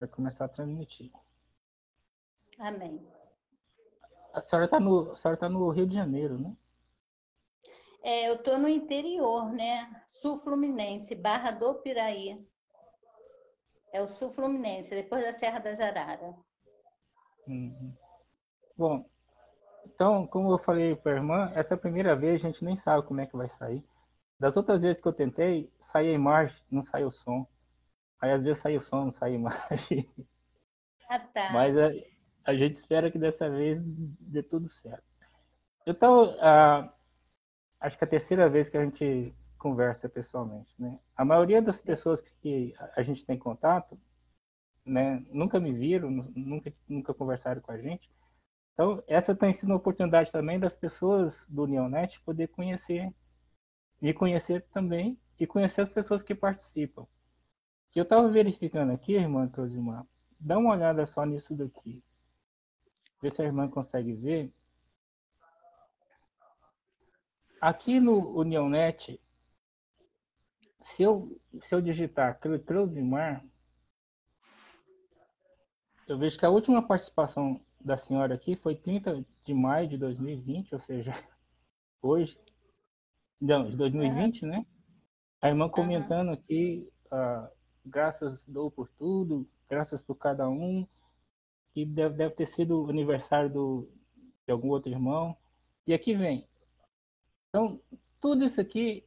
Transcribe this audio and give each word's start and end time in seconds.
Vai 0.00 0.08
começar 0.08 0.46
a 0.46 0.48
transmitir. 0.48 1.12
Amém. 2.58 3.06
A 4.32 4.40
senhora 4.40 4.64
está 4.64 4.80
no, 4.80 5.10
a 5.10 5.16
senhora 5.16 5.38
tá 5.38 5.48
no 5.48 5.68
Rio 5.70 5.86
de 5.86 5.94
Janeiro, 5.94 6.38
né? 6.38 6.56
É, 8.02 8.28
eu 8.28 8.36
estou 8.36 8.58
no 8.58 8.68
interior, 8.68 9.52
né? 9.52 10.02
Sul 10.06 10.38
Fluminense, 10.38 11.14
Barra 11.14 11.50
do 11.50 11.74
Piraí. 11.74 12.42
É 13.92 14.02
o 14.02 14.08
Sul 14.08 14.30
Fluminense, 14.30 14.94
depois 14.94 15.22
da 15.22 15.32
Serra 15.32 15.58
das 15.58 15.80
Araras. 15.80 16.34
Uhum. 17.46 17.92
Bom, 18.76 19.04
então, 19.84 20.26
como 20.26 20.52
eu 20.52 20.58
falei 20.58 20.96
para 20.96 21.12
a 21.12 21.16
irmã, 21.16 21.52
essa 21.54 21.76
primeira 21.76 22.16
vez 22.16 22.42
a 22.42 22.48
gente 22.48 22.64
nem 22.64 22.76
sabe 22.76 23.06
como 23.06 23.20
é 23.20 23.26
que 23.26 23.36
vai 23.36 23.48
sair. 23.48 23.84
Das 24.38 24.56
outras 24.56 24.80
vezes 24.80 25.02
que 25.02 25.08
eu 25.08 25.12
tentei, 25.12 25.70
saía 25.80 26.10
a 26.10 26.14
imagem, 26.14 26.56
não 26.70 26.82
saiu 26.82 27.08
o 27.08 27.12
som. 27.12 27.46
Aí 28.20 28.32
às 28.32 28.44
vezes 28.44 28.60
saiu 28.60 28.78
o 28.78 28.82
som, 28.82 29.10
a 29.20 29.28
imagem. 29.30 30.08
Ah, 31.08 31.18
tá. 31.18 31.50
Mas 31.52 31.76
a, 31.76 31.90
a 32.44 32.54
gente 32.54 32.74
espera 32.74 33.10
que 33.10 33.18
dessa 33.18 33.48
vez 33.48 33.80
dê 33.82 34.42
tudo 34.42 34.68
certo. 34.68 35.04
Então, 35.86 36.34
uh, 36.34 36.90
acho 37.80 37.96
que 37.96 38.04
é 38.04 38.06
a 38.06 38.10
terceira 38.10 38.48
vez 38.48 38.68
que 38.68 38.76
a 38.76 38.84
gente 38.84 39.34
conversa 39.58 40.08
pessoalmente, 40.08 40.72
né? 40.78 40.98
A 41.16 41.24
maioria 41.24 41.60
das 41.60 41.82
pessoas 41.82 42.20
que 42.20 42.74
a 42.96 43.02
gente 43.02 43.24
tem 43.24 43.38
contato, 43.38 43.98
né, 44.84 45.22
nunca 45.30 45.60
me 45.60 45.72
viram, 45.72 46.10
nunca 46.10 46.72
nunca 46.88 47.12
conversaram 47.12 47.60
com 47.60 47.72
a 47.72 47.78
gente. 47.78 48.10
Então, 48.72 49.02
essa 49.06 49.34
tem 49.34 49.52
sido 49.52 49.68
uma 49.68 49.76
oportunidade 49.76 50.32
também 50.32 50.58
das 50.58 50.76
pessoas 50.76 51.46
do 51.48 51.66
Neonet 51.66 52.20
poder 52.22 52.48
conhecer, 52.48 53.12
me 54.00 54.14
conhecer 54.14 54.64
também 54.72 55.18
e 55.38 55.46
conhecer 55.46 55.82
as 55.82 55.90
pessoas 55.90 56.22
que 56.22 56.34
participam. 56.34 57.06
Eu 57.94 58.04
estava 58.04 58.28
verificando 58.28 58.92
aqui, 58.92 59.14
irmã 59.14 59.48
Closimar, 59.48 60.06
dá 60.38 60.56
uma 60.56 60.72
olhada 60.72 61.04
só 61.06 61.24
nisso 61.24 61.54
daqui. 61.56 62.02
Vê 63.20 63.30
se 63.30 63.42
a 63.42 63.44
irmã 63.44 63.68
consegue 63.68 64.14
ver. 64.14 64.52
Aqui 67.60 68.00
no 68.00 68.38
Unionet, 68.38 69.20
se 70.80 71.02
eu, 71.02 71.38
se 71.62 71.74
eu 71.74 71.80
digitar 71.82 72.38
Closimar, 72.64 73.44
eu 76.08 76.16
vejo 76.16 76.38
que 76.38 76.46
a 76.46 76.50
última 76.50 76.86
participação 76.86 77.60
da 77.80 77.96
senhora 77.96 78.34
aqui 78.34 78.56
foi 78.56 78.76
30 78.76 79.24
de 79.44 79.54
maio 79.54 79.88
de 79.88 79.98
2020, 79.98 80.74
ou 80.74 80.80
seja, 80.80 81.12
hoje. 82.00 82.38
Não, 83.40 83.68
de 83.68 83.76
2020, 83.76 84.42
uhum. 84.42 84.50
né? 84.50 84.66
A 85.40 85.48
irmã 85.48 85.68
comentando 85.68 86.28
uhum. 86.28 86.34
aqui, 86.34 86.88
uh, 87.06 87.49
graças 87.84 88.42
dou 88.46 88.70
por 88.70 88.88
tudo, 88.88 89.48
graças 89.68 90.02
por 90.02 90.16
cada 90.16 90.48
um, 90.48 90.86
que 91.72 91.84
deve, 91.84 92.16
deve 92.16 92.34
ter 92.34 92.46
sido 92.46 92.84
o 92.84 92.90
aniversário 92.90 93.50
do, 93.50 93.88
de 94.46 94.52
algum 94.52 94.68
outro 94.68 94.90
irmão. 94.90 95.36
E 95.86 95.94
aqui 95.94 96.14
vem. 96.14 96.48
Então, 97.48 97.80
tudo 98.20 98.44
isso 98.44 98.60
aqui 98.60 99.04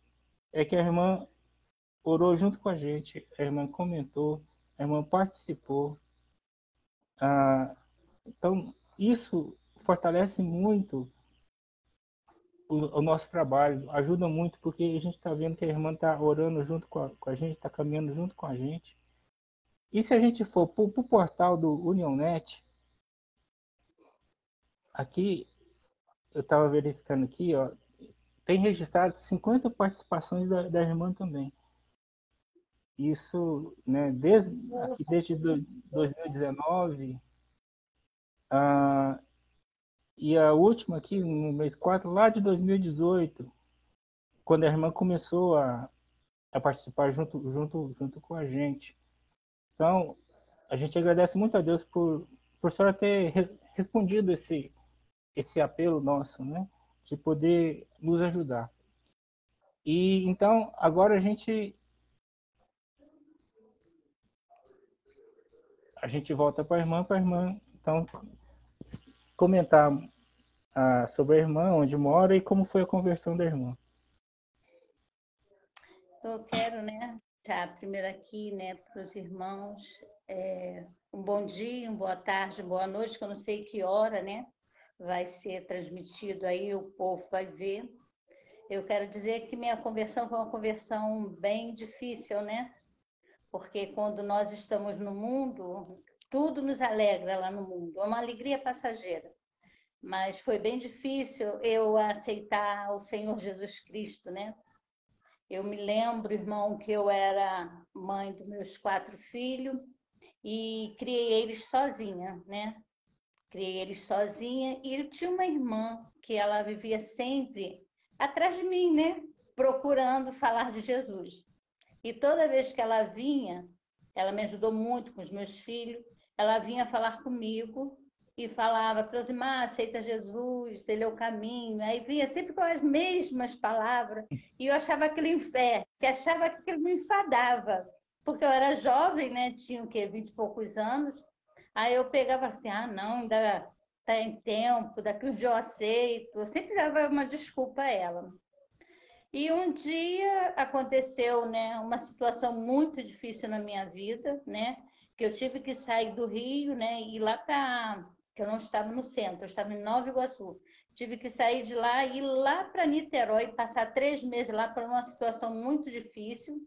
é 0.52 0.65
que 0.65 0.75
a 0.75 0.80
irmã 0.80 1.27
orou 2.03 2.35
junto 2.35 2.59
com 2.59 2.69
a 2.69 2.75
gente, 2.75 3.25
a 3.38 3.41
irmã 3.41 3.67
comentou, 3.67 4.43
a 4.77 4.83
irmã 4.83 5.03
participou. 5.03 5.99
Ah, 7.19 7.75
então, 8.25 8.73
isso 8.97 9.58
fortalece 9.83 10.41
muito 10.41 11.09
o, 12.67 13.02
nosso 13.02 13.30
trabalho, 13.30 13.89
ajuda 13.92 14.28
muito, 14.28 14.59
porque 14.59 14.83
a 14.83 15.02
gente 15.02 15.16
está 15.16 15.33
vendo 15.33 15.56
que 15.56 15.66
a 15.66 15.67
irmã 15.67 15.94
está 15.94 16.19
orando 16.19 16.64
junto 16.64 16.88
com 16.88 17.00
a, 17.00 17.09
com 17.09 17.30
a 17.30 17.36
gente, 17.36 17.55
está 17.55 17.70
caminhando 17.70 18.14
junto 18.14 18.36
com 18.36 18.45
a 18.45 18.55
gente. 18.55 18.97
E 19.92 20.02
se 20.02 20.14
a 20.14 20.20
gente 20.20 20.44
for 20.44 20.67
para 20.67 20.83
o 20.83 21.03
portal 21.03 21.55
do 21.55 21.73
UnionNet, 21.86 22.64
aqui, 24.94 25.47
eu 26.33 26.42
estava 26.42 26.67
verificando 26.70 27.25
aqui, 27.25 27.53
ó, 27.55 27.72
tem 28.45 28.59
registrado 28.59 29.16
50 29.17 29.70
participações 29.70 30.49
da, 30.49 30.67
da 30.70 30.82
irmã 30.82 31.14
também. 31.14 31.54
Isso, 32.98 33.76
né, 33.86 34.11
desde, 34.11 34.52
aqui 34.76 35.05
desde 35.08 35.36
2019, 35.36 37.20
ah, 38.49 39.20
e 40.26 40.38
a 40.38 40.54
última 40.54 40.95
aqui, 40.95 41.20
no 41.20 41.52
mês 41.52 41.76
4, 41.76 42.10
lá 42.10 42.30
de 42.30 42.39
2018, 42.39 43.52
quando 44.45 44.64
a 44.64 44.67
irmã 44.67 44.89
começou 44.89 45.58
a, 45.58 45.89
a 46.50 46.61
participar 46.61 47.11
junto, 47.11 47.52
junto, 47.52 47.94
junto 48.00 48.22
com 48.22 48.34
a 48.34 48.45
gente. 48.45 48.98
Então, 49.76 50.16
a 50.70 50.78
gente 50.78 50.98
agradece 50.98 51.38
muito 51.38 51.58
a 51.58 51.61
Deus 51.61 51.84
por, 51.84 52.26
por 52.61 52.72
senhora 52.72 52.94
ter 52.94 53.32
re, 53.32 53.50
respondido 53.73 54.32
esse, 54.32 54.72
esse 55.36 55.60
apelo 55.60 56.00
nosso, 56.00 56.42
né? 56.42 56.70
De 57.04 57.17
poder 57.17 57.86
nos 58.00 58.22
ajudar. 58.22 58.72
E 59.86 60.23
então, 60.23 60.73
agora 60.78 61.16
a 61.16 61.20
gente 61.20 61.76
a 66.02 66.08
gente 66.08 66.34
volta 66.34 66.64
para 66.64 66.78
a 66.78 66.80
irmã, 66.80 67.04
para 67.04 67.17
a 67.17 67.20
irmã, 67.20 67.60
então 67.76 68.05
comentar 69.36 69.92
sobre 71.10 71.38
a 71.38 71.39
irmã, 71.39 71.72
onde 71.72 71.95
mora 71.98 72.36
e 72.36 72.42
como 72.42 72.66
foi 72.66 72.82
a 72.82 72.88
conversão 72.88 73.36
da 73.36 73.45
irmã. 73.45 73.78
Eu 76.23 76.44
quero, 76.45 76.82
né, 76.82 77.20
já 77.45 77.67
primeiro 77.67 78.08
aqui, 78.08 78.52
né, 78.54 78.76
para 78.76 79.04
os 79.04 79.14
irmãos, 79.16 79.84
é, 80.28 80.86
um 81.11 81.22
bom 81.22 81.45
dia, 81.45 81.89
uma 81.89 81.98
boa 81.98 82.16
tarde, 82.16 82.64
boa 82.64 82.88
noite, 82.88 83.17
que 83.17 83.23
eu 83.23 83.28
não 83.28 83.36
sei 83.36 83.66
que 83.66 83.84
hora, 83.84 84.22
né, 84.22 84.45
vai 84.98 85.26
ser 85.26 85.66
transmitido 85.66 86.45
aí, 86.45 86.73
o 86.73 86.92
povo 86.92 87.28
vai 87.30 87.45
ver. 87.45 87.84
Eu 88.70 88.86
quero 88.86 89.08
dizer 89.08 89.42
que 89.42 89.58
minha 89.58 89.76
conversão 89.76 90.30
foi 90.30 90.38
uma 90.38 90.50
conversão 90.50 91.28
bem 91.40 91.73
difícil, 91.76 92.42
né? 92.42 92.73
Porque 93.52 93.88
quando 93.88 94.23
nós 94.23 94.52
estamos 94.52 95.00
no 95.00 95.14
mundo, 95.14 96.02
tudo 96.30 96.61
nos 96.61 96.82
alegra 96.82 97.38
lá 97.38 97.52
no 97.52 97.67
mundo, 97.67 98.00
é 98.00 98.04
uma 98.05 98.17
alegria 98.17 98.58
passageira. 98.58 99.32
Mas 100.03 100.41
foi 100.41 100.59
bem 100.59 100.77
difícil 100.77 101.47
eu 101.61 101.95
aceitar 101.95 102.93
o 102.93 102.99
Senhor 102.99 103.39
Jesus 103.39 103.80
Cristo, 103.80 104.30
né? 104.30 104.53
Eu 105.49 105.64
me 105.64 105.77
lembro, 105.77 106.33
irmão, 106.33 106.77
que 106.77 106.91
eu 106.91 107.09
era 107.09 107.71
mãe 107.93 108.33
dos 108.33 108.45
meus 108.45 108.77
quatro 108.77 109.17
filhos 109.17 109.80
e 110.43 110.93
criei 110.99 111.42
eles 111.42 111.69
sozinha, 111.69 112.43
né? 112.45 112.75
Criei 113.49 113.77
eles 113.77 114.02
sozinha 114.02 114.77
e 114.83 114.93
eu 114.93 115.09
tinha 115.09 115.31
uma 115.31 115.45
irmã 115.45 116.05
que 116.21 116.36
ela 116.36 116.63
vivia 116.63 116.99
sempre 116.99 117.81
atrás 118.19 118.58
de 118.58 118.63
mim, 118.63 118.93
né? 118.93 119.23
Procurando 119.55 120.33
falar 120.33 120.69
de 120.73 120.81
Jesus. 120.81 121.45
E 122.03 122.11
toda 122.11 122.49
vez 122.49 122.73
que 122.73 122.81
ela 122.81 123.03
vinha, 123.03 123.65
ela 124.13 124.33
me 124.33 124.42
ajudou 124.42 124.73
muito 124.73 125.13
com 125.13 125.21
os 125.21 125.31
meus 125.31 125.59
filhos, 125.59 126.03
ela 126.37 126.59
vinha 126.59 126.86
falar 126.86 127.23
comigo 127.23 127.97
e 128.36 128.48
falava, 128.48 129.04
Crosimar, 129.04 129.63
aceita 129.63 130.01
Jesus, 130.01 130.89
ele 130.89 131.04
é 131.04 131.07
o 131.07 131.16
caminho. 131.16 131.83
Aí 131.83 132.00
vinha 132.01 132.27
sempre 132.27 132.54
com 132.54 132.62
as 132.63 132.81
mesmas 132.81 133.56
palavras. 133.56 134.25
E 134.60 134.68
eu 134.68 134.74
achava 134.74 135.06
aquilo 135.06 135.27
inferno, 135.27 135.86
que 136.00 136.06
achava 136.07 136.50
que 136.50 136.57
aquilo 136.57 136.80
me 136.83 136.94
enfadava. 136.94 137.88
Porque 138.24 138.44
eu 138.44 138.50
era 138.50 138.74
jovem, 138.74 139.30
né? 139.30 139.51
Tinha 139.51 139.83
o 139.83 139.88
quê? 139.88 140.07
Vinte 140.07 140.30
e 140.30 140.33
poucos 140.33 140.77
anos. 140.77 141.13
Aí 141.75 141.94
eu 141.94 142.06
pegava 142.06 142.48
assim, 142.48 142.69
ah, 142.69 142.88
não, 142.88 143.19
ainda 143.19 143.68
está 144.00 144.19
em 144.19 144.36
tempo, 144.42 145.01
daqui 145.01 145.25
um 145.25 145.33
dia 145.33 145.50
eu 145.50 145.56
aceito. 145.56 146.39
Eu 146.39 146.48
sempre 146.48 146.75
dava 146.75 147.07
uma 147.07 147.25
desculpa 147.25 147.83
a 147.83 147.92
ela. 147.92 148.31
E 149.31 149.51
um 149.51 149.72
dia 149.72 150.54
aconteceu, 150.56 151.45
né, 151.48 151.80
uma 151.80 151.98
situação 151.98 152.62
muito 152.62 153.01
difícil 153.01 153.50
na 153.50 153.57
minha 153.57 153.86
vida, 153.86 154.42
né? 154.45 154.77
Que 155.18 155.25
eu 155.25 155.33
tive 155.33 155.60
que 155.60 155.74
sair 155.74 156.13
do 156.13 156.27
Rio, 156.27 156.75
né, 156.75 157.02
e 157.02 157.16
ir 157.16 157.19
lá 157.19 157.38
para 157.38 158.06
que 158.35 158.41
eu 158.41 158.47
não 158.47 158.57
estava 158.57 158.91
no 158.91 159.03
centro, 159.03 159.41
eu 159.41 159.45
estava 159.45 159.74
em 159.74 159.83
Nova 159.83 160.09
Iguaçu. 160.09 160.59
Tive 160.95 161.18
que 161.18 161.30
sair 161.30 161.63
de 161.63 161.75
lá 161.75 162.06
e 162.06 162.18
ir 162.18 162.21
lá 162.21 162.65
para 162.65 162.85
Niterói, 162.85 163.47
passar 163.47 163.94
três 163.94 164.24
meses 164.24 164.53
lá 164.53 164.68
para 164.68 164.85
uma 164.85 165.01
situação 165.01 165.56
muito 165.56 165.89
difícil, 165.89 166.57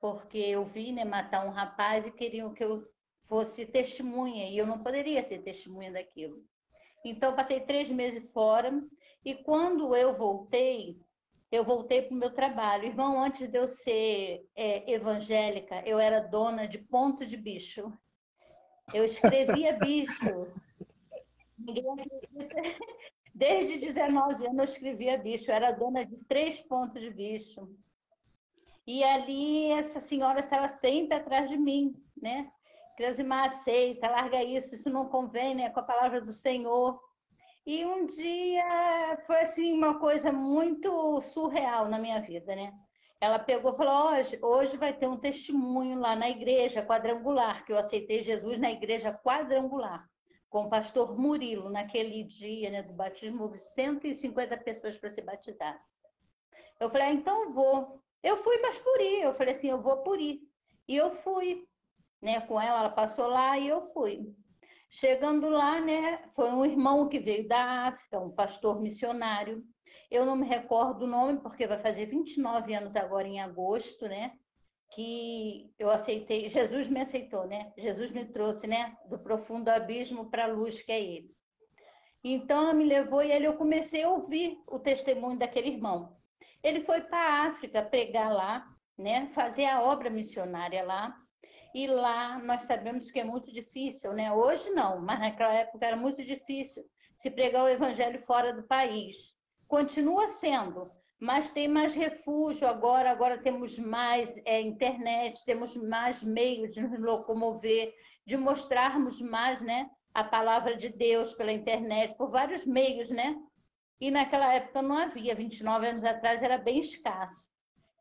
porque 0.00 0.38
eu 0.38 0.64
vi 0.64 0.92
né, 0.92 1.04
matar 1.04 1.46
um 1.46 1.50
rapaz 1.50 2.06
e 2.06 2.12
queriam 2.12 2.54
que 2.54 2.64
eu 2.64 2.86
fosse 3.24 3.66
testemunha, 3.66 4.48
e 4.48 4.58
eu 4.58 4.66
não 4.66 4.82
poderia 4.82 5.22
ser 5.22 5.42
testemunha 5.42 5.92
daquilo. 5.92 6.42
Então, 7.04 7.36
passei 7.36 7.60
três 7.60 7.90
meses 7.90 8.30
fora, 8.32 8.72
e 9.24 9.34
quando 9.34 9.94
eu 9.94 10.12
voltei, 10.12 10.98
eu 11.50 11.64
voltei 11.64 12.02
para 12.02 12.14
o 12.14 12.18
meu 12.18 12.30
trabalho. 12.32 12.86
Irmão, 12.86 13.22
antes 13.22 13.48
de 13.48 13.58
eu 13.58 13.68
ser 13.68 14.46
é, 14.54 14.90
evangélica, 14.90 15.82
eu 15.86 15.98
era 15.98 16.20
dona 16.20 16.66
de 16.66 16.78
ponto 16.78 17.26
de 17.26 17.36
bicho. 17.36 17.92
Eu 18.92 19.04
escrevia 19.04 19.72
bicho. 19.78 20.52
Ninguém 21.66 21.84
acredita. 21.90 22.62
Desde 23.34 23.78
19 23.78 24.46
anos 24.46 24.58
eu 24.58 24.64
escrevia 24.64 25.16
bicho, 25.16 25.50
eu 25.50 25.54
era 25.54 25.72
dona 25.72 26.04
de 26.04 26.16
três 26.24 26.60
pontos 26.60 27.00
de 27.00 27.10
bicho. 27.10 27.68
E 28.86 29.04
ali 29.04 29.70
essa 29.70 30.00
senhora 30.00 30.40
estava 30.40 30.66
sempre 30.66 31.14
atrás 31.14 31.48
de 31.48 31.56
mim, 31.56 31.94
né? 32.20 32.50
Creusimar 32.96 33.44
aceita, 33.44 34.10
larga 34.10 34.42
isso, 34.42 34.74
isso 34.74 34.90
não 34.90 35.08
convém 35.08 35.54
né, 35.54 35.70
com 35.70 35.80
a 35.80 35.84
palavra 35.84 36.20
do 36.20 36.32
Senhor. 36.32 37.00
E 37.64 37.84
um 37.84 38.04
dia 38.06 39.16
foi 39.26 39.40
assim 39.40 39.72
uma 39.72 39.98
coisa 39.98 40.32
muito 40.32 41.20
surreal 41.20 41.88
na 41.88 41.98
minha 41.98 42.20
vida, 42.20 42.54
né? 42.56 42.72
Ela 43.20 43.38
pegou 43.38 43.72
e 43.72 43.76
falou: 43.76 44.12
hoje, 44.12 44.38
hoje 44.42 44.76
vai 44.76 44.92
ter 44.92 45.06
um 45.06 45.16
testemunho 45.16 46.00
lá 46.00 46.16
na 46.16 46.28
igreja 46.28 46.84
quadrangular, 46.84 47.64
que 47.64 47.72
eu 47.72 47.78
aceitei 47.78 48.22
Jesus 48.22 48.58
na 48.58 48.72
igreja 48.72 49.12
quadrangular, 49.12 50.09
com 50.50 50.64
o 50.64 50.68
pastor 50.68 51.16
Murilo, 51.16 51.70
naquele 51.70 52.24
dia 52.24 52.70
né, 52.70 52.82
do 52.82 52.92
batismo, 52.92 53.44
houve 53.44 53.56
150 53.56 54.56
pessoas 54.58 54.98
para 54.98 55.08
ser 55.08 55.22
batizar. 55.22 55.80
Eu 56.78 56.90
falei: 56.90 57.06
ah, 57.06 57.12
então 57.14 57.52
vou. 57.52 58.02
Eu 58.22 58.36
fui, 58.36 58.58
mas 58.58 58.78
por 58.78 59.00
ir. 59.00 59.22
Eu 59.22 59.32
falei 59.32 59.52
assim: 59.52 59.70
eu 59.70 59.80
vou 59.80 59.98
por 59.98 60.20
ir. 60.20 60.40
E 60.88 60.96
eu 60.96 61.10
fui, 61.10 61.64
né, 62.20 62.40
com 62.40 62.60
ela, 62.60 62.80
ela 62.80 62.90
passou 62.90 63.28
lá 63.28 63.56
e 63.58 63.68
eu 63.68 63.80
fui. 63.80 64.34
Chegando 64.90 65.48
lá, 65.48 65.80
né, 65.80 66.20
foi 66.34 66.50
um 66.50 66.66
irmão 66.66 67.08
que 67.08 67.20
veio 67.20 67.46
da 67.46 67.86
África, 67.86 68.18
um 68.18 68.32
pastor 68.32 68.80
missionário. 68.80 69.64
Eu 70.10 70.26
não 70.26 70.34
me 70.34 70.46
recordo 70.46 71.04
o 71.04 71.08
nome, 71.08 71.38
porque 71.38 71.64
vai 71.64 71.78
fazer 71.78 72.06
29 72.06 72.74
anos 72.74 72.96
agora 72.96 73.28
em 73.28 73.40
agosto, 73.40 74.08
né? 74.08 74.32
Que 74.92 75.72
eu 75.78 75.88
aceitei, 75.88 76.48
Jesus 76.48 76.88
me 76.88 77.00
aceitou, 77.00 77.46
né? 77.46 77.72
Jesus 77.78 78.10
me 78.10 78.24
trouxe, 78.24 78.66
né? 78.66 78.96
Do 79.08 79.18
profundo 79.18 79.68
abismo 79.68 80.30
para 80.30 80.44
a 80.44 80.48
luz 80.48 80.82
que 80.82 80.90
é 80.90 81.00
Ele. 81.00 81.34
Então, 82.22 82.64
ela 82.64 82.74
me 82.74 82.84
levou 82.84 83.22
e 83.22 83.32
ali 83.32 83.44
eu 83.44 83.56
comecei 83.56 84.02
a 84.02 84.10
ouvir 84.10 84.58
o 84.66 84.78
testemunho 84.78 85.38
daquele 85.38 85.68
irmão. 85.68 86.16
Ele 86.62 86.80
foi 86.80 87.00
para 87.00 87.18
a 87.18 87.46
África 87.48 87.82
pregar 87.82 88.32
lá, 88.32 88.66
né? 88.98 89.26
Fazer 89.26 89.64
a 89.64 89.82
obra 89.82 90.10
missionária 90.10 90.84
lá. 90.84 91.16
E 91.74 91.86
lá 91.86 92.38
nós 92.40 92.62
sabemos 92.62 93.10
que 93.10 93.20
é 93.20 93.24
muito 93.24 93.52
difícil, 93.52 94.12
né? 94.12 94.32
Hoje 94.32 94.70
não, 94.70 95.00
mas 95.00 95.20
naquela 95.20 95.54
época 95.54 95.86
era 95.86 95.96
muito 95.96 96.24
difícil 96.24 96.84
se 97.16 97.30
pregar 97.30 97.64
o 97.64 97.68
evangelho 97.68 98.18
fora 98.18 98.52
do 98.52 98.64
país. 98.64 99.34
Continua 99.68 100.26
sendo, 100.26 100.90
mas 101.20 101.50
tem 101.50 101.68
mais 101.68 101.94
refúgio 101.94 102.66
agora, 102.66 103.10
agora 103.10 103.36
temos 103.36 103.78
mais 103.78 104.40
é, 104.46 104.58
internet, 104.58 105.44
temos 105.44 105.76
mais 105.76 106.22
meios 106.22 106.72
de 106.72 106.80
nos 106.80 106.98
locomover, 106.98 107.94
de 108.24 108.38
mostrarmos 108.38 109.20
mais, 109.20 109.60
né? 109.60 109.90
A 110.14 110.24
palavra 110.24 110.74
de 110.74 110.88
Deus 110.88 111.34
pela 111.34 111.52
internet, 111.52 112.16
por 112.16 112.30
vários 112.30 112.66
meios, 112.66 113.10
né? 113.10 113.36
E 114.00 114.10
naquela 114.10 114.54
época 114.54 114.80
não 114.80 114.96
havia, 114.96 115.34
29 115.34 115.88
anos 115.88 116.04
atrás 116.06 116.42
era 116.42 116.56
bem 116.56 116.78
escasso. 116.78 117.46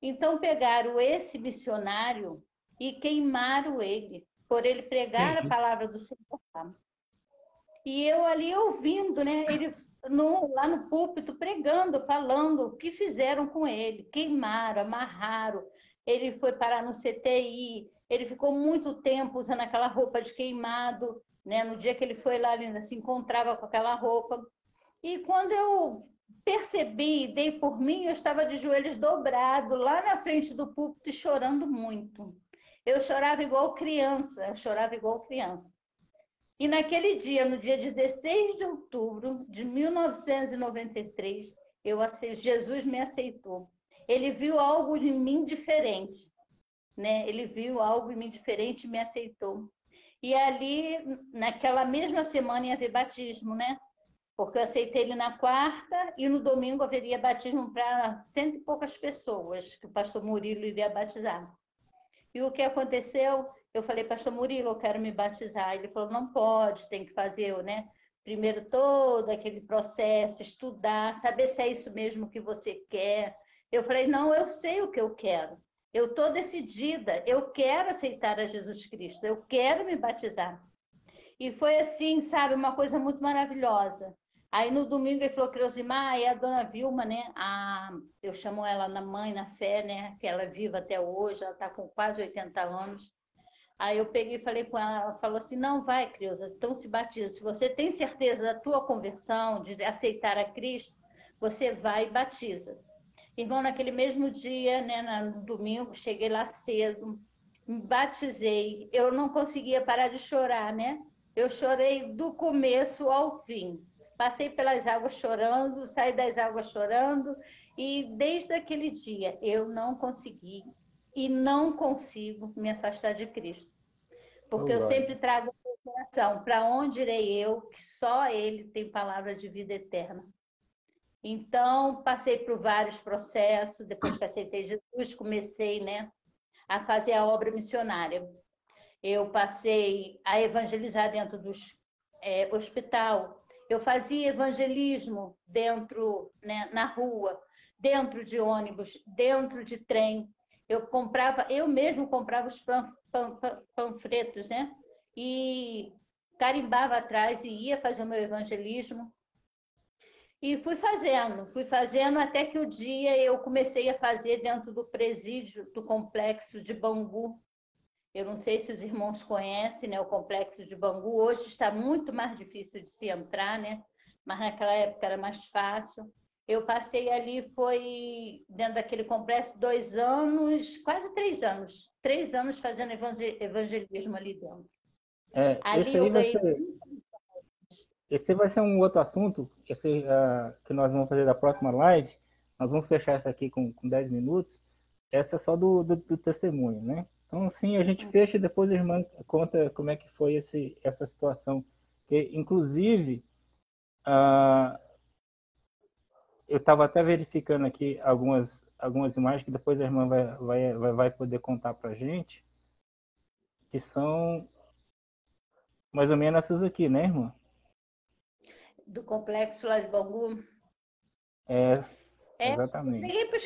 Então 0.01 0.39
pegaram 0.39 0.97
esse 0.97 1.37
missionário 1.37 2.41
e 2.79 2.93
queimaram 2.93 3.81
ele, 3.81 4.25
por 4.47 4.65
ele 4.65 4.83
pregar 4.83 5.39
a 5.39 5.47
palavra 5.47 5.89
do 5.89 5.99
Senhor. 5.99 6.39
E 7.89 8.07
eu 8.07 8.23
ali 8.23 8.55
ouvindo, 8.55 9.23
né? 9.23 9.47
Ele 9.49 9.73
no, 10.07 10.53
lá 10.53 10.67
no 10.67 10.87
púlpito 10.89 11.33
pregando, 11.33 12.05
falando 12.05 12.67
o 12.67 12.77
que 12.77 12.91
fizeram 12.91 13.47
com 13.47 13.65
ele, 13.65 14.07
queimaram, 14.13 14.83
amarraram. 14.83 15.65
Ele 16.05 16.37
foi 16.37 16.53
parar 16.53 16.83
no 16.83 16.93
CTI, 16.93 17.89
ele 18.07 18.25
ficou 18.27 18.51
muito 18.51 19.01
tempo 19.01 19.39
usando 19.39 19.61
aquela 19.61 19.87
roupa 19.87 20.21
de 20.21 20.35
queimado, 20.35 21.19
né? 21.43 21.63
No 21.63 21.77
dia 21.77 21.95
que 21.95 22.03
ele 22.03 22.13
foi 22.13 22.37
lá, 22.37 22.53
ele 22.53 22.67
ainda 22.67 22.79
se 22.79 22.93
encontrava 22.93 23.57
com 23.57 23.65
aquela 23.65 23.95
roupa. 23.95 24.39
E 25.01 25.17
quando 25.19 25.51
eu 25.51 26.07
percebi, 26.45 27.33
dei 27.33 27.53
por 27.53 27.79
mim, 27.79 28.05
eu 28.05 28.11
estava 28.11 28.45
de 28.45 28.57
joelhos 28.57 28.95
dobrado 28.95 29.75
lá 29.75 30.03
na 30.03 30.17
frente 30.17 30.53
do 30.53 30.71
púlpito 30.75 31.11
chorando 31.11 31.65
muito. 31.65 32.37
Eu 32.85 33.01
chorava 33.01 33.41
igual 33.41 33.73
criança, 33.73 34.45
eu 34.45 34.55
chorava 34.55 34.93
igual 34.93 35.21
criança. 35.21 35.73
E 36.59 36.67
naquele 36.67 37.15
dia, 37.15 37.45
no 37.45 37.57
dia 37.57 37.77
16 37.77 38.57
de 38.57 38.65
outubro 38.65 39.45
de 39.47 39.63
1993, 39.63 41.55
eu 41.85 41.99
Jesus 42.35 42.83
me 42.83 42.99
aceitou. 42.99 43.71
Ele 44.07 44.31
viu 44.31 44.59
algo 44.59 44.97
em 44.97 45.23
mim 45.23 45.45
diferente, 45.45 46.29
né? 46.97 47.25
Ele 47.29 47.47
viu 47.47 47.79
algo 47.81 48.11
em 48.11 48.17
mim 48.17 48.29
diferente 48.29 48.83
e 48.83 48.89
me 48.89 48.99
aceitou. 48.99 49.71
E 50.21 50.35
ali, 50.35 50.97
naquela 51.31 51.85
mesma 51.85 52.25
semana, 52.25 52.65
ia 52.67 52.73
haver 52.73 52.91
batismo, 52.91 53.55
né? 53.55 53.77
Porque 54.35 54.57
eu 54.57 54.63
aceitei 54.63 55.03
ele 55.03 55.15
na 55.15 55.37
quarta 55.37 56.13
e 56.17 56.27
no 56.27 56.41
domingo 56.41 56.83
haveria 56.83 57.17
batismo 57.17 57.71
para 57.71 58.19
cento 58.19 58.57
e 58.57 58.59
poucas 58.59 58.97
pessoas, 58.97 59.75
que 59.77 59.85
o 59.85 59.91
pastor 59.91 60.23
Murilo 60.23 60.65
iria 60.65 60.89
batizar. 60.89 61.49
E 62.33 62.41
o 62.41 62.51
que 62.51 62.61
aconteceu? 62.61 63.47
Eu 63.73 63.83
falei, 63.83 64.03
pastor 64.03 64.33
Murilo, 64.33 64.69
eu 64.69 64.77
quero 64.77 64.99
me 64.99 65.11
batizar. 65.11 65.75
Ele 65.75 65.87
falou, 65.87 66.11
não 66.11 66.31
pode, 66.31 66.89
tem 66.89 67.05
que 67.05 67.13
fazer, 67.13 67.61
né? 67.63 67.87
Primeiro 68.23 68.65
todo 68.65 69.29
aquele 69.29 69.61
processo, 69.61 70.41
estudar, 70.41 71.13
saber 71.15 71.47
se 71.47 71.61
é 71.61 71.67
isso 71.67 71.91
mesmo 71.93 72.29
que 72.29 72.39
você 72.39 72.75
quer. 72.89 73.35
Eu 73.71 73.83
falei, 73.83 74.07
não, 74.07 74.33
eu 74.33 74.45
sei 74.45 74.81
o 74.81 74.91
que 74.91 74.99
eu 74.99 75.13
quero. 75.15 75.61
Eu 75.93 76.07
estou 76.07 76.31
decidida, 76.31 77.23
eu 77.25 77.49
quero 77.49 77.89
aceitar 77.89 78.39
a 78.39 78.45
Jesus 78.45 78.85
Cristo, 78.85 79.25
eu 79.25 79.41
quero 79.43 79.85
me 79.85 79.95
batizar. 79.95 80.61
E 81.39 81.51
foi 81.51 81.77
assim, 81.77 82.19
sabe, 82.19 82.53
uma 82.53 82.75
coisa 82.75 82.99
muito 82.99 83.21
maravilhosa. 83.21 84.15
Aí 84.51 84.71
no 84.71 84.85
domingo 84.85 85.23
ele 85.23 85.33
falou, 85.33 85.51
Creusimar, 85.51 86.13
aí 86.13 86.27
a 86.27 86.33
dona 86.33 86.63
Vilma, 86.63 87.05
né? 87.05 87.31
A, 87.35 87.91
eu 88.21 88.33
chamo 88.33 88.65
ela 88.65 88.87
na 88.87 89.01
mãe, 89.01 89.33
na 89.33 89.45
fé, 89.45 89.83
né? 89.83 90.17
Que 90.19 90.27
ela 90.27 90.43
é 90.43 90.47
viva 90.47 90.79
até 90.79 90.99
hoje, 90.99 91.43
ela 91.43 91.53
está 91.53 91.69
com 91.69 91.87
quase 91.89 92.21
80 92.21 92.61
anos. 92.61 93.11
Aí 93.79 93.97
eu 93.97 94.07
peguei 94.07 94.35
e 94.35 94.39
falei 94.39 94.65
com 94.65 94.77
ela, 94.77 95.03
ela 95.03 95.13
falou 95.15 95.37
assim, 95.37 95.55
não 95.55 95.81
vai, 95.81 96.11
Creuza, 96.11 96.53
então 96.53 96.75
se 96.75 96.85
batiza. 96.85 97.35
Se 97.35 97.41
você 97.41 97.69
tem 97.69 97.89
certeza 97.89 98.43
da 98.43 98.59
tua 98.59 98.85
conversão, 98.85 99.63
de 99.63 99.81
aceitar 99.81 100.37
a 100.37 100.43
Cristo, 100.43 100.93
você 101.39 101.73
vai 101.73 102.07
e 102.07 102.11
batiza. 102.11 102.77
Irmão, 103.37 103.61
naquele 103.61 103.91
mesmo 103.91 104.29
dia, 104.29 104.81
né, 104.81 105.01
no 105.21 105.41
domingo, 105.45 105.93
cheguei 105.93 106.27
lá 106.27 106.45
cedo, 106.45 107.17
me 107.65 107.79
batizei. 107.79 108.89
Eu 108.91 109.13
não 109.13 109.29
conseguia 109.29 109.81
parar 109.81 110.09
de 110.09 110.19
chorar, 110.19 110.73
né? 110.73 110.99
Eu 111.33 111.49
chorei 111.49 112.11
do 112.11 112.33
começo 112.33 113.09
ao 113.09 113.45
fim. 113.45 113.81
Passei 114.17 114.49
pelas 114.49 114.87
águas 114.87 115.13
chorando, 115.13 115.87
saí 115.87 116.11
das 116.11 116.37
águas 116.37 116.69
chorando, 116.69 117.33
e 117.77 118.13
desde 118.17 118.53
aquele 118.53 118.91
dia 118.91 119.39
eu 119.41 119.69
não 119.69 119.95
consegui 119.95 120.63
e 121.15 121.27
não 121.27 121.75
consigo 121.75 122.53
me 122.55 122.69
afastar 122.69 123.13
de 123.13 123.27
Cristo. 123.27 123.73
Porque 124.49 124.71
eu 124.71 124.81
sempre 124.81 125.15
trago 125.15 125.53
o 125.63 125.77
coração, 125.83 126.43
para 126.43 126.65
onde 126.65 127.01
irei 127.01 127.33
eu, 127.37 127.61
que 127.61 127.81
só 127.81 128.27
Ele 128.27 128.65
tem 128.65 128.89
palavra 128.89 129.35
de 129.35 129.47
vida 129.47 129.73
eterna. 129.73 130.25
Então, 131.23 132.01
passei 132.01 132.39
por 132.39 132.59
vários 132.59 133.01
processos, 133.01 133.85
depois 133.85 134.17
que 134.17 134.23
aceitei 134.23 134.65
Jesus, 134.65 135.13
comecei 135.13 135.81
né, 135.81 136.11
a 136.67 136.79
fazer 136.79 137.13
a 137.13 137.25
obra 137.25 137.51
missionária. 137.51 138.27
Eu 139.03 139.29
passei 139.29 140.19
a 140.25 140.41
evangelizar 140.41 141.11
dentro 141.11 141.37
do 141.37 141.51
é, 142.21 142.49
hospital, 142.53 143.39
eu 143.69 143.79
fazia 143.79 144.29
evangelismo 144.29 145.37
dentro, 145.47 146.33
né, 146.43 146.69
na 146.73 146.85
rua, 146.85 147.39
dentro 147.77 148.25
de 148.25 148.39
ônibus, 148.39 148.97
dentro 149.05 149.63
de 149.63 149.77
trem, 149.77 150.27
eu 150.69 150.85
comprava, 150.85 151.47
eu 151.49 151.67
mesmo 151.67 152.07
comprava 152.07 152.47
os 152.47 152.63
panfletos, 153.75 154.47
né? 154.47 154.71
E 155.17 155.91
carimbava 156.37 156.95
atrás 156.95 157.43
e 157.43 157.49
ia 157.49 157.77
fazer 157.77 158.03
o 158.03 158.05
meu 158.05 158.19
evangelismo. 158.19 159.11
E 160.41 160.57
fui 160.57 160.75
fazendo, 160.75 161.47
fui 161.47 161.65
fazendo 161.65 162.19
até 162.19 162.45
que 162.45 162.59
o 162.59 162.65
dia 162.65 163.17
eu 163.17 163.39
comecei 163.39 163.89
a 163.89 163.97
fazer 163.97 164.41
dentro 164.41 164.71
do 164.71 164.85
presídio 164.85 165.69
do 165.73 165.83
complexo 165.83 166.61
de 166.61 166.73
Bangu. 166.73 167.41
Eu 168.13 168.23
não 168.23 168.37
sei 168.37 168.59
se 168.59 168.71
os 168.71 168.83
irmãos 168.83 169.23
conhecem, 169.23 169.89
né, 169.89 169.99
o 169.99 170.05
complexo 170.05 170.63
de 170.63 170.75
Bangu. 170.75 171.19
Hoje 171.19 171.47
está 171.47 171.71
muito 171.71 172.13
mais 172.13 172.37
difícil 172.37 172.81
de 172.81 172.89
se 172.89 173.09
entrar, 173.09 173.59
né? 173.59 173.83
Mas 174.23 174.39
naquela 174.39 174.73
época 174.73 175.05
era 175.05 175.17
mais 175.17 175.45
fácil. 175.47 176.09
Eu 176.49 176.63
passei 176.63 177.11
ali, 177.11 177.43
foi 177.53 178.43
dentro 178.49 178.73
daquele 178.73 179.03
complexo, 179.03 179.53
dois 179.59 179.95
anos, 179.95 180.77
quase 180.77 181.13
três 181.13 181.43
anos. 181.43 181.91
Três 182.01 182.33
anos 182.33 182.57
fazendo 182.57 182.91
evangelismo 182.91 184.17
ali 184.17 184.33
dentro. 184.33 184.65
É, 185.31 185.59
ali 185.61 185.81
esse, 185.81 185.97
aí 185.99 186.09
vai 186.09 186.23
ser, 186.23 186.57
esse 188.09 188.33
vai 188.33 188.49
ser 188.49 188.61
um 188.61 188.79
outro 188.79 188.99
assunto 188.99 189.47
esse, 189.69 189.99
uh, 189.99 190.51
que 190.65 190.73
nós 190.73 190.91
vamos 190.91 191.07
fazer 191.07 191.23
da 191.23 191.35
próxima 191.35 191.69
live. 191.69 192.11
Nós 192.59 192.71
vamos 192.71 192.87
fechar 192.87 193.13
essa 193.13 193.29
aqui 193.29 193.47
com, 193.51 193.71
com 193.71 193.87
10 193.87 194.09
minutos. 194.09 194.59
Essa 195.11 195.35
é 195.35 195.39
só 195.39 195.55
do, 195.55 195.83
do, 195.83 195.97
do 195.97 196.17
testemunho, 196.17 196.81
né? 196.81 197.05
Então, 197.27 197.47
sim, 197.51 197.77
a 197.77 197.83
gente 197.83 198.07
fecha 198.07 198.37
e 198.37 198.41
depois 198.41 198.71
a 198.71 198.75
irmã 198.75 199.05
conta 199.27 199.69
como 199.69 199.91
é 199.91 199.95
que 199.95 200.09
foi 200.13 200.33
esse, 200.33 200.75
essa 200.83 201.05
situação. 201.05 201.63
Que, 202.07 202.27
inclusive, 202.33 203.23
uh, 204.07 204.88
eu 206.49 206.57
estava 206.57 206.83
até 206.83 207.03
verificando 207.03 207.65
aqui 207.65 207.99
algumas, 208.01 208.67
algumas 208.77 209.15
imagens 209.15 209.43
que 209.43 209.51
depois 209.51 209.79
a 209.79 209.83
irmã 209.83 210.07
vai, 210.07 210.25
vai, 210.37 210.73
vai, 210.73 210.93
vai 210.93 211.11
poder 211.11 211.39
contar 211.39 211.75
para 211.75 211.91
a 211.91 211.95
gente, 211.95 212.43
que 213.71 213.79
são 213.79 214.49
mais 215.91 216.09
ou 216.09 216.17
menos 216.17 216.43
essas 216.43 216.63
aqui, 216.63 216.89
né, 216.89 217.03
irmã? 217.03 217.33
Do 218.85 219.03
complexo 219.03 219.67
lá 219.67 219.79
de 219.79 219.87
Bangu. 219.87 220.43
É, 221.47 221.73
é 222.39 222.53
exatamente. 222.53 223.01
Peguei 223.01 223.25
para 223.27 223.39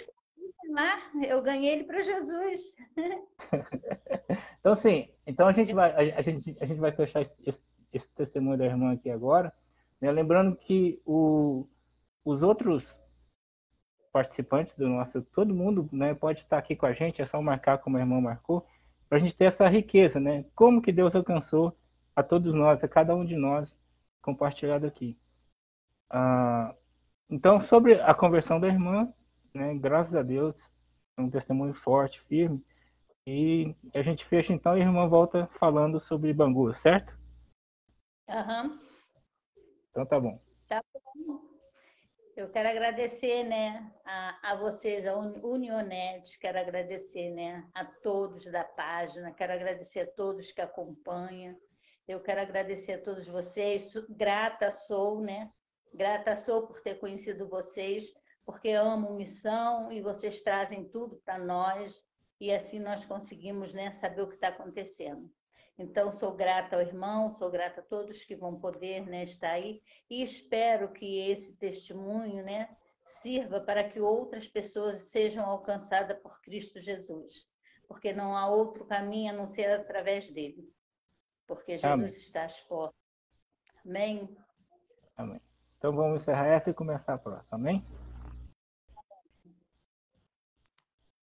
lá, 0.70 1.12
eu 1.28 1.42
ganhei 1.42 1.74
ele 1.74 1.84
para 1.84 2.00
Jesus. 2.00 2.74
então, 4.60 4.76
sim, 4.78 5.10
então 5.28 5.46
a 5.46 5.52
gente 5.52 5.74
vai, 5.74 5.92
a, 5.92 6.20
a, 6.20 6.22
gente, 6.22 6.56
a 6.60 6.66
gente 6.66 6.80
vai 6.80 6.94
fechar 6.94 7.22
esse, 7.22 7.62
esse 7.92 8.10
testemunho 8.12 8.58
da 8.58 8.66
irmã 8.66 8.94
aqui 8.94 9.10
agora, 9.10 9.54
né? 10.00 10.10
lembrando 10.10 10.56
que 10.56 11.02
o, 11.06 11.68
os 12.26 12.42
outros 12.42 13.00
participantes 14.12 14.76
do 14.76 14.88
nosso, 14.88 15.22
todo 15.22 15.56
mundo 15.56 15.90
né, 15.92 16.14
pode 16.14 16.42
estar 16.42 16.58
aqui 16.58 16.76
com 16.76 16.86
a 16.86 16.94
gente, 16.94 17.22
é 17.22 17.26
só 17.26 17.42
marcar 17.42 17.80
como 17.80 17.98
a 17.98 18.00
irmã 18.00 18.22
marcou, 18.22 18.66
para 19.10 19.18
a 19.18 19.22
gente 19.22 19.36
ter 19.36 19.46
essa 19.46 19.68
riqueza, 19.68 20.20
né? 20.20 20.46
Como 20.56 20.82
que 20.82 20.92
Deus 20.92 21.16
alcançou 21.16 21.76
a 22.16 22.22
todos 22.22 22.54
nós, 22.54 22.84
a 22.84 22.88
cada 22.88 23.16
um 23.16 23.26
de 23.26 23.36
nós, 23.36 23.76
compartilhado 24.22 24.86
aqui. 24.86 25.18
Ah, 26.10 26.76
então, 27.30 27.62
sobre 27.62 28.00
a 28.00 28.14
conversão 28.14 28.60
da 28.60 28.68
irmã, 28.68 29.12
né, 29.54 29.74
graças 29.76 30.14
a 30.14 30.22
Deus, 30.22 30.56
é 31.18 31.22
um 31.22 31.30
testemunho 31.30 31.74
forte, 31.74 32.22
firme, 32.22 32.64
e 33.26 33.76
a 33.94 34.02
gente 34.02 34.26
fecha 34.26 34.54
então 34.54 34.78
e 34.78 34.82
a 34.82 34.86
irmã 34.86 35.08
volta 35.08 35.48
falando 35.60 36.00
sobre 36.00 36.34
Bangu, 36.34 36.74
certo? 36.76 37.18
Aham. 38.30 38.64
Uhum. 38.64 38.80
Então 39.92 40.06
tá 40.06 40.20
bom. 40.20 40.40
Tá 40.68 40.82
bom. 40.94 41.53
Eu 42.36 42.50
quero 42.50 42.68
agradecer, 42.68 43.44
né, 43.44 43.94
a, 44.04 44.54
a 44.54 44.56
vocês, 44.56 45.06
a 45.06 45.16
Unionet, 45.16 46.40
quero 46.40 46.60
agradecer, 46.60 47.30
né, 47.30 47.64
a 47.76 47.86
todos 47.86 48.46
da 48.46 48.64
página, 48.64 49.32
quero 49.32 49.54
agradecer 49.54 50.00
a 50.00 50.08
todos 50.08 50.52
que 50.52 50.60
acompanham, 50.60 51.56
eu 52.08 52.20
quero 52.24 52.42
agradecer 52.42 52.94
a 52.94 53.02
todos 53.02 53.28
vocês, 53.28 53.94
grata 54.10 54.72
sou, 54.72 55.22
né, 55.22 55.52
grata 55.94 56.36
sou 56.36 56.66
por 56.66 56.82
ter 56.82 56.96
conhecido 56.96 57.48
vocês, 57.48 58.12
porque 58.44 58.70
amo 58.70 59.16
missão 59.16 59.92
e 59.92 60.02
vocês 60.02 60.42
trazem 60.42 60.86
tudo 60.86 61.22
para 61.24 61.38
nós 61.38 62.04
e 62.40 62.52
assim 62.52 62.80
nós 62.80 63.06
conseguimos, 63.06 63.74
né, 63.74 63.92
saber 63.92 64.24
o 64.24 64.28
que 64.28 64.36
está 64.36 64.48
acontecendo. 64.48 65.32
Então, 65.78 66.12
sou 66.12 66.36
grata 66.36 66.76
ao 66.76 66.82
irmão, 66.82 67.32
sou 67.32 67.50
grata 67.50 67.82
a 67.82 67.84
todos 67.84 68.24
que 68.24 68.36
vão 68.36 68.60
poder 68.60 69.06
né, 69.08 69.24
estar 69.24 69.52
aí 69.52 69.82
e 70.10 70.22
espero 70.22 70.92
que 70.92 71.20
esse 71.30 71.58
testemunho 71.58 72.44
né, 72.44 72.70
sirva 73.06 73.60
para 73.60 73.84
que 73.84 74.00
outras 74.00 74.48
pessoas 74.48 75.10
sejam 75.10 75.46
alcançadas 75.46 76.20
por 76.20 76.40
Cristo 76.42 76.80
Jesus, 76.80 77.48
porque 77.88 78.14
não 78.14 78.38
há 78.38 78.48
outro 78.48 78.86
caminho 78.86 79.34
a 79.34 79.36
não 79.36 79.48
ser 79.48 79.72
através 79.72 80.30
dele, 80.30 80.72
porque 81.48 81.74
Jesus 81.74 81.92
Amém. 81.92 82.08
está 82.08 82.46
às 82.46 82.60
portas. 82.62 83.02
Amém? 83.84 84.38
Amém. 85.18 85.42
Então, 85.78 85.94
vamos 85.94 86.22
encerrar 86.22 86.48
essa 86.48 86.70
e 86.70 86.74
começar 86.74 87.16
a 87.16 87.18
próxima. 87.18 87.58
Amém? 87.58 87.86